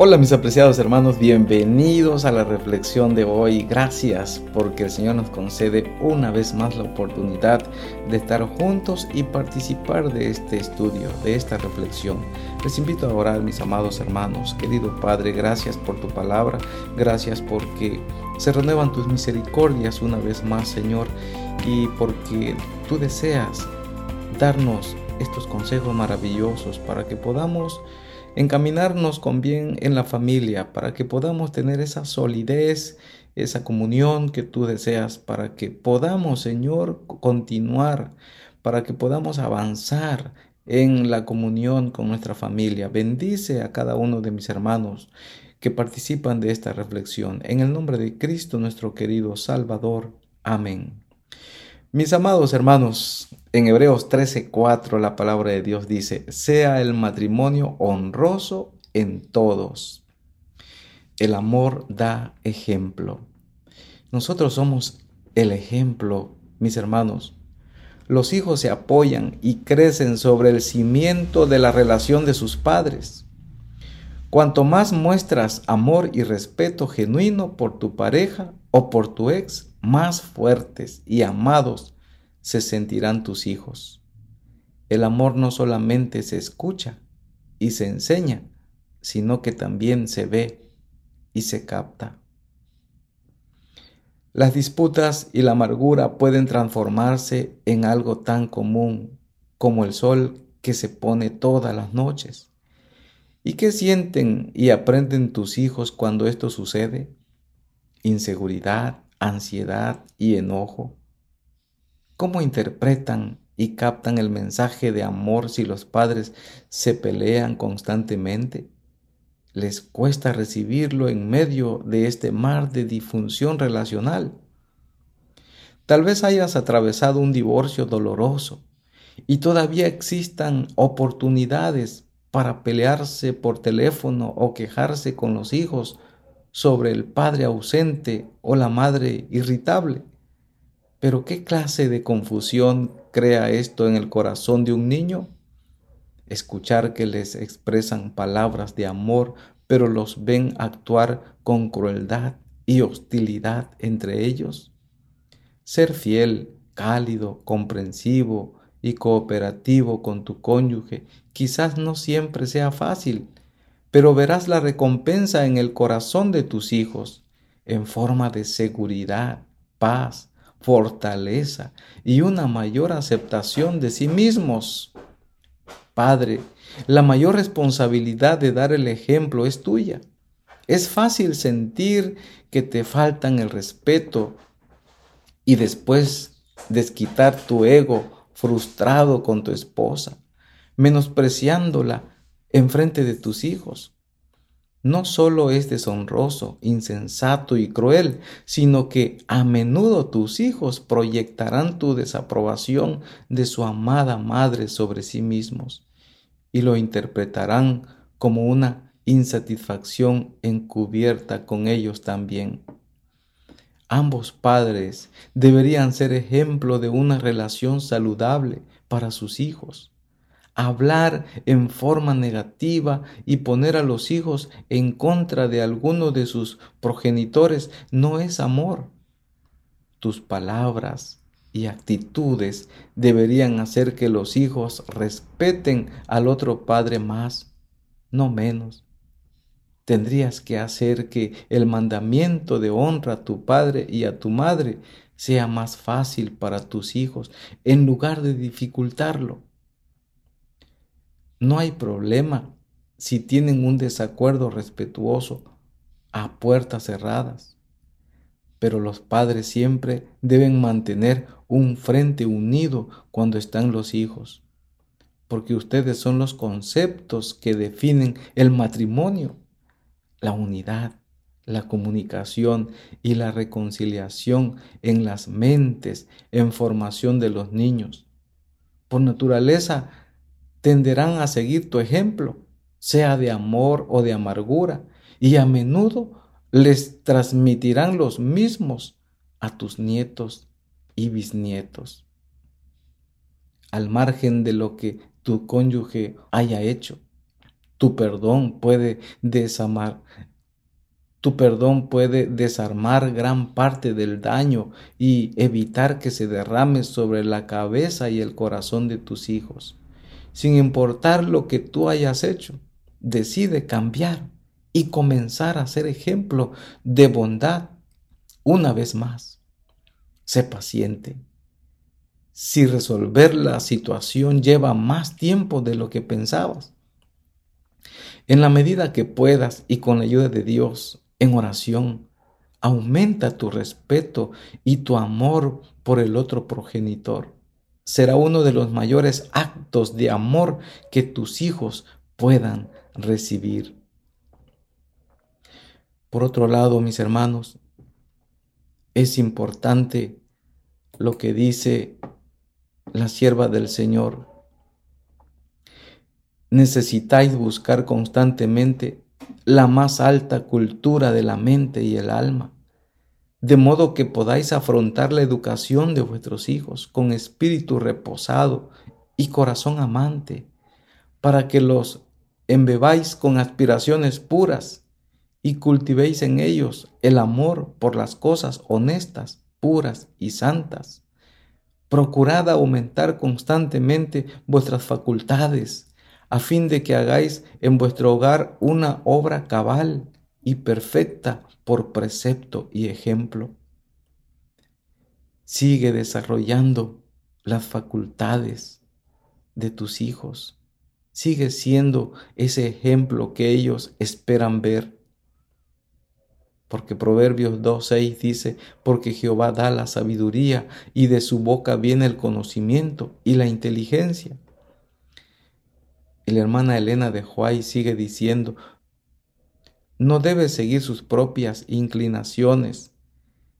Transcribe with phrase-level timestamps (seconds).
[0.00, 3.62] Hola mis apreciados hermanos, bienvenidos a la reflexión de hoy.
[3.68, 7.68] Gracias porque el Señor nos concede una vez más la oportunidad
[8.08, 12.18] de estar juntos y participar de este estudio, de esta reflexión.
[12.62, 14.54] Les invito a orar mis amados hermanos.
[14.54, 16.58] Querido Padre, gracias por tu palabra,
[16.96, 17.98] gracias porque
[18.38, 21.08] se renuevan tus misericordias una vez más, Señor,
[21.66, 22.54] y porque
[22.88, 23.66] tú deseas
[24.38, 27.80] darnos estos consejos maravillosos para que podamos
[28.38, 32.96] encaminarnos con bien en la familia, para que podamos tener esa solidez,
[33.34, 38.12] esa comunión que tú deseas, para que podamos, Señor, continuar,
[38.62, 40.34] para que podamos avanzar
[40.66, 42.88] en la comunión con nuestra familia.
[42.88, 45.08] Bendice a cada uno de mis hermanos
[45.58, 47.40] que participan de esta reflexión.
[47.44, 50.12] En el nombre de Cristo, nuestro querido Salvador.
[50.44, 51.07] Amén.
[51.90, 58.74] Mis amados hermanos, en Hebreos 13:4 la palabra de Dios dice, sea el matrimonio honroso
[58.92, 60.04] en todos.
[61.18, 63.20] El amor da ejemplo.
[64.12, 64.98] Nosotros somos
[65.34, 67.38] el ejemplo, mis hermanos.
[68.06, 73.24] Los hijos se apoyan y crecen sobre el cimiento de la relación de sus padres.
[74.28, 80.22] Cuanto más muestras amor y respeto genuino por tu pareja o por tu ex, más
[80.22, 81.94] fuertes y amados
[82.40, 84.02] se sentirán tus hijos.
[84.88, 86.98] El amor no solamente se escucha
[87.58, 88.42] y se enseña,
[89.00, 90.72] sino que también se ve
[91.34, 92.18] y se capta.
[94.32, 99.18] Las disputas y la amargura pueden transformarse en algo tan común
[99.58, 102.52] como el sol que se pone todas las noches.
[103.42, 107.14] ¿Y qué sienten y aprenden tus hijos cuando esto sucede?
[108.02, 110.96] Inseguridad, ansiedad y enojo?
[112.16, 116.32] ¿Cómo interpretan y captan el mensaje de amor si los padres
[116.68, 118.70] se pelean constantemente?
[119.52, 124.38] Les cuesta recibirlo en medio de este mar de disfunción relacional.
[125.86, 128.62] Tal vez hayas atravesado un divorcio doloroso
[129.26, 135.98] y todavía existan oportunidades para pelearse por teléfono o quejarse con los hijos
[136.50, 140.02] sobre el padre ausente o la madre irritable.
[141.00, 145.28] Pero ¿qué clase de confusión crea esto en el corazón de un niño?
[146.26, 149.34] Escuchar que les expresan palabras de amor,
[149.66, 154.72] pero los ven actuar con crueldad y hostilidad entre ellos.
[155.64, 163.28] Ser fiel, cálido, comprensivo y cooperativo con tu cónyuge quizás no siempre sea fácil,
[163.90, 167.24] pero verás la recompensa en el corazón de tus hijos
[167.64, 169.42] en forma de seguridad,
[169.78, 171.72] paz, fortaleza
[172.04, 174.92] y una mayor aceptación de sí mismos.
[175.94, 176.40] Padre,
[176.86, 180.00] la mayor responsabilidad de dar el ejemplo es tuya.
[180.66, 182.16] Es fácil sentir
[182.50, 184.36] que te faltan el respeto
[185.44, 190.18] y después desquitar tu ego frustrado con tu esposa,
[190.76, 192.17] menospreciándola
[192.50, 193.94] en frente de tus hijos.
[194.82, 201.94] No solo es deshonroso, insensato y cruel, sino que a menudo tus hijos proyectarán tu
[201.94, 205.82] desaprobación de su amada madre sobre sí mismos
[206.52, 207.86] y lo interpretarán
[208.18, 212.62] como una insatisfacción encubierta con ellos también.
[213.88, 219.92] Ambos padres deberían ser ejemplo de una relación saludable para sus hijos
[220.58, 226.58] hablar en forma negativa y poner a los hijos en contra de alguno de sus
[226.80, 228.86] progenitores no es amor.
[230.00, 231.20] Tus palabras
[231.52, 237.54] y actitudes deberían hacer que los hijos respeten al otro padre más,
[238.10, 238.84] no menos.
[239.84, 244.80] Tendrías que hacer que el mandamiento de honra a tu padre y a tu madre
[245.14, 247.30] sea más fácil para tus hijos
[247.62, 249.47] en lugar de dificultarlo.
[251.40, 252.54] No hay problema
[252.96, 255.44] si tienen un desacuerdo respetuoso
[256.12, 257.56] a puertas cerradas.
[258.58, 264.42] Pero los padres siempre deben mantener un frente unido cuando están los hijos,
[265.28, 269.36] porque ustedes son los conceptos que definen el matrimonio,
[270.20, 270.96] la unidad,
[271.44, 272.70] la comunicación
[273.02, 278.06] y la reconciliación en las mentes en formación de los niños.
[278.88, 279.90] Por naturaleza,
[280.60, 282.36] tenderán a seguir tu ejemplo,
[282.78, 284.84] sea de amor o de amargura,
[285.20, 286.12] y a menudo
[286.50, 288.96] les transmitirán los mismos
[289.40, 290.48] a tus nietos
[290.94, 292.04] y bisnietos.
[293.70, 296.98] Al margen de lo que tu cónyuge haya hecho,
[297.78, 300.02] Tu perdón puede desamar,
[301.20, 307.46] tu perdón puede desarmar gran parte del daño y evitar que se derrame sobre la
[307.46, 309.76] cabeza y el corazón de tus hijos.
[310.38, 312.60] Sin importar lo que tú hayas hecho,
[313.00, 314.30] decide cambiar
[314.72, 316.52] y comenzar a ser ejemplo
[316.84, 317.70] de bondad
[318.44, 319.40] una vez más.
[320.24, 321.16] Sé paciente.
[322.30, 326.72] Si resolver la situación lleva más tiempo de lo que pensabas,
[328.28, 332.06] en la medida que puedas y con la ayuda de Dios en oración,
[332.60, 334.30] aumenta tu respeto
[334.62, 337.37] y tu amor por el otro progenitor.
[337.88, 340.58] Será uno de los mayores actos de amor
[340.92, 341.86] que tus hijos
[342.16, 343.82] puedan recibir.
[346.10, 347.58] Por otro lado, mis hermanos,
[348.92, 350.20] es importante
[350.98, 351.98] lo que dice
[352.92, 354.28] la sierva del Señor
[356.50, 359.02] necesitáis buscar constantemente
[359.46, 362.52] la más alta cultura de la mente y el alma,
[363.40, 368.70] de modo que podáis afrontar la educación de vuestros hijos con espíritu reposado
[369.16, 370.46] y corazón amante,
[371.20, 372.02] para que los
[372.48, 374.84] embebáis con aspiraciones puras
[375.42, 381.04] y cultivéis en ellos el amor por las cosas honestas, puras y santas.
[381.88, 385.94] Procurad aumentar constantemente vuestras facultades
[386.30, 390.10] a fin de que hagáis en vuestro hogar una obra cabal
[390.42, 393.50] y perfecta por precepto y ejemplo.
[395.44, 397.04] Sigue desarrollando
[397.44, 398.80] las facultades
[399.54, 400.58] de tus hijos.
[401.12, 404.98] Sigue siendo ese ejemplo que ellos esperan ver.
[406.68, 412.16] Porque Proverbios 2.6 dice, porque Jehová da la sabiduría y de su boca viene el
[412.16, 414.38] conocimiento y la inteligencia.
[416.24, 418.56] Y la hermana Elena de Huay sigue diciendo,
[419.98, 422.92] no debe seguir sus propias inclinaciones.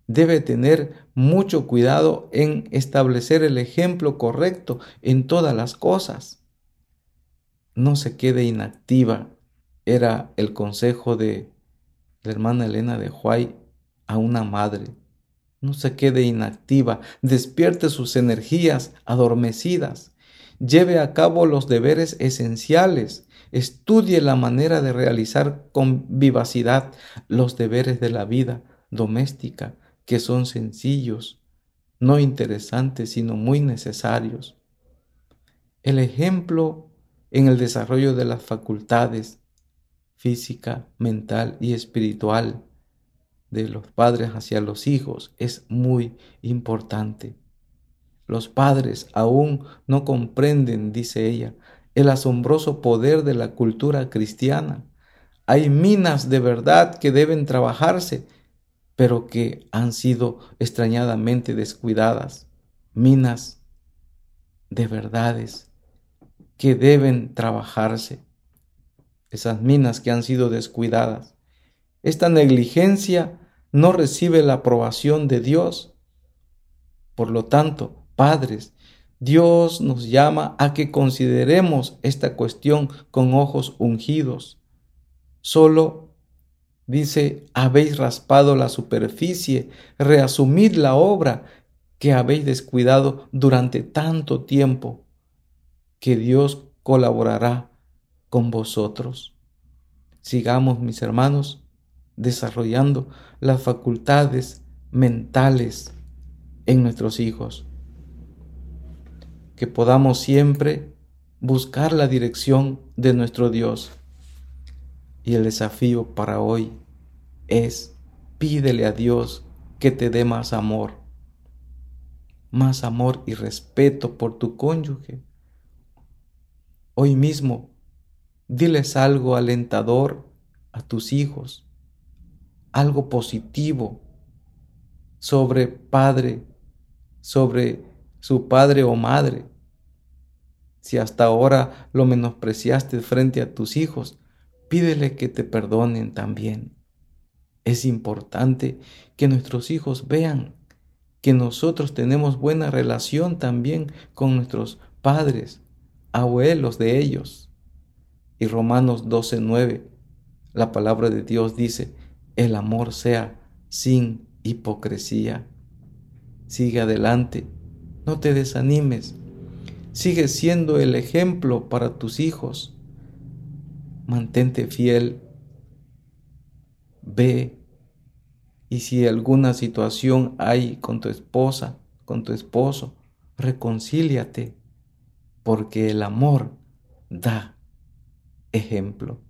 [0.07, 6.43] Debe tener mucho cuidado en establecer el ejemplo correcto en todas las cosas.
[7.75, 9.29] No se quede inactiva.
[9.85, 11.51] Era el consejo de
[12.23, 13.55] la hermana Elena de Huay
[14.07, 14.87] a una madre.
[15.61, 17.01] No se quede inactiva.
[17.21, 20.13] Despierte sus energías adormecidas
[20.59, 26.93] lleve a cabo los deberes esenciales, estudie la manera de realizar con vivacidad
[27.29, 29.75] los deberes de la vida doméstica,
[30.05, 31.41] que son sencillos,
[32.01, 34.57] no interesantes, sino muy necesarios.
[35.83, 36.91] El ejemplo
[37.31, 39.41] en el desarrollo de las facultades
[40.17, 42.65] física, mental y espiritual
[43.51, 47.37] de los padres hacia los hijos es muy importante.
[48.27, 51.55] Los padres aún no comprenden, dice ella,
[51.99, 54.85] el asombroso poder de la cultura cristiana.
[55.47, 58.25] Hay minas de verdad que deben trabajarse,
[58.95, 62.47] pero que han sido extrañadamente descuidadas.
[62.95, 63.63] Minas
[64.71, 65.73] de verdades
[66.57, 68.21] que deben trabajarse.
[69.31, 71.35] Esas minas que han sido descuidadas.
[72.05, 73.41] Esta negligencia
[73.73, 75.95] no recibe la aprobación de Dios.
[77.17, 78.73] Por lo tanto, padres.
[79.21, 84.61] Dios nos llama a que consideremos esta cuestión con ojos ungidos.
[85.41, 86.15] Solo,
[86.87, 91.45] dice, habéis raspado la superficie, reasumid la obra
[91.99, 95.05] que habéis descuidado durante tanto tiempo,
[95.99, 97.73] que Dios colaborará
[98.29, 99.35] con vosotros.
[100.21, 101.65] Sigamos, mis hermanos,
[102.15, 103.09] desarrollando
[103.41, 105.93] las facultades mentales
[106.67, 107.69] en nuestros hijos
[109.59, 110.95] que podamos siempre
[111.41, 113.91] buscar la dirección de nuestro Dios.
[115.25, 116.73] Y el desafío para hoy
[117.49, 117.97] es
[118.39, 119.45] pídele a Dios
[119.81, 120.93] que te dé más amor,
[122.53, 125.25] más amor y respeto por tu cónyuge.
[126.95, 127.71] Hoy mismo,
[128.47, 130.33] diles algo alentador
[130.71, 131.67] a tus hijos,
[132.71, 134.01] algo positivo
[135.19, 136.45] sobre padre,
[137.21, 137.88] sobre
[138.21, 139.47] su padre o madre.
[140.81, 144.19] Si hasta ahora lo menospreciaste frente a tus hijos,
[144.69, 146.77] pídele que te perdonen también.
[147.65, 148.79] Es importante
[149.17, 150.55] que nuestros hijos vean
[151.21, 155.61] que nosotros tenemos buena relación también con nuestros padres,
[156.13, 157.51] abuelos de ellos.
[158.39, 159.83] Y Romanos 12:9,
[160.53, 161.95] la palabra de Dios dice,
[162.37, 165.47] el amor sea sin hipocresía.
[166.47, 167.47] Sigue adelante
[168.09, 169.15] no te desanimes.
[169.93, 172.75] Sigue siendo el ejemplo para tus hijos.
[174.07, 175.21] mantente fiel,
[177.03, 177.59] ve
[178.71, 182.95] y si alguna situación hay con tu esposa, con tu esposo,
[183.37, 184.57] reconcíliate,
[185.43, 186.53] porque el amor
[187.11, 187.59] da
[188.53, 189.21] ejemplo.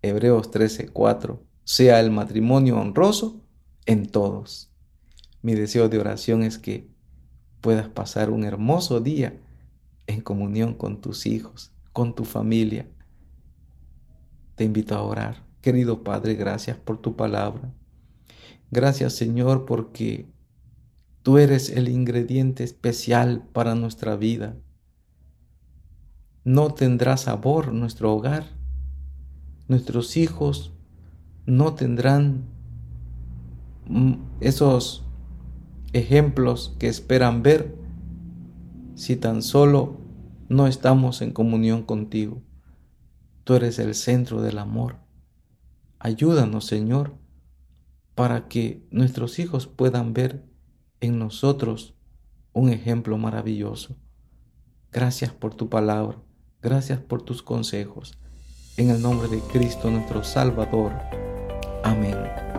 [0.00, 3.42] Hebreos 13:4 Sea el matrimonio honroso
[3.84, 4.72] en todos.
[5.42, 6.89] Mi deseo de oración es que
[7.60, 9.38] puedas pasar un hermoso día
[10.06, 12.88] en comunión con tus hijos, con tu familia.
[14.56, 15.44] Te invito a orar.
[15.60, 17.72] Querido Padre, gracias por tu palabra.
[18.70, 20.26] Gracias Señor porque
[21.22, 24.56] tú eres el ingrediente especial para nuestra vida.
[26.44, 28.44] No tendrá sabor nuestro hogar.
[29.68, 30.72] Nuestros hijos
[31.46, 32.44] no tendrán
[33.86, 35.04] mm, esos
[35.92, 37.76] ejemplos que esperan ver
[38.94, 40.00] si tan solo
[40.48, 42.42] no estamos en comunión contigo.
[43.44, 44.96] Tú eres el centro del amor.
[45.98, 47.14] Ayúdanos, Señor,
[48.14, 50.44] para que nuestros hijos puedan ver
[51.00, 51.94] en nosotros
[52.52, 53.96] un ejemplo maravilloso.
[54.92, 56.18] Gracias por tu palabra,
[56.62, 58.18] gracias por tus consejos.
[58.76, 60.92] En el nombre de Cristo nuestro Salvador.
[61.84, 62.49] Amén.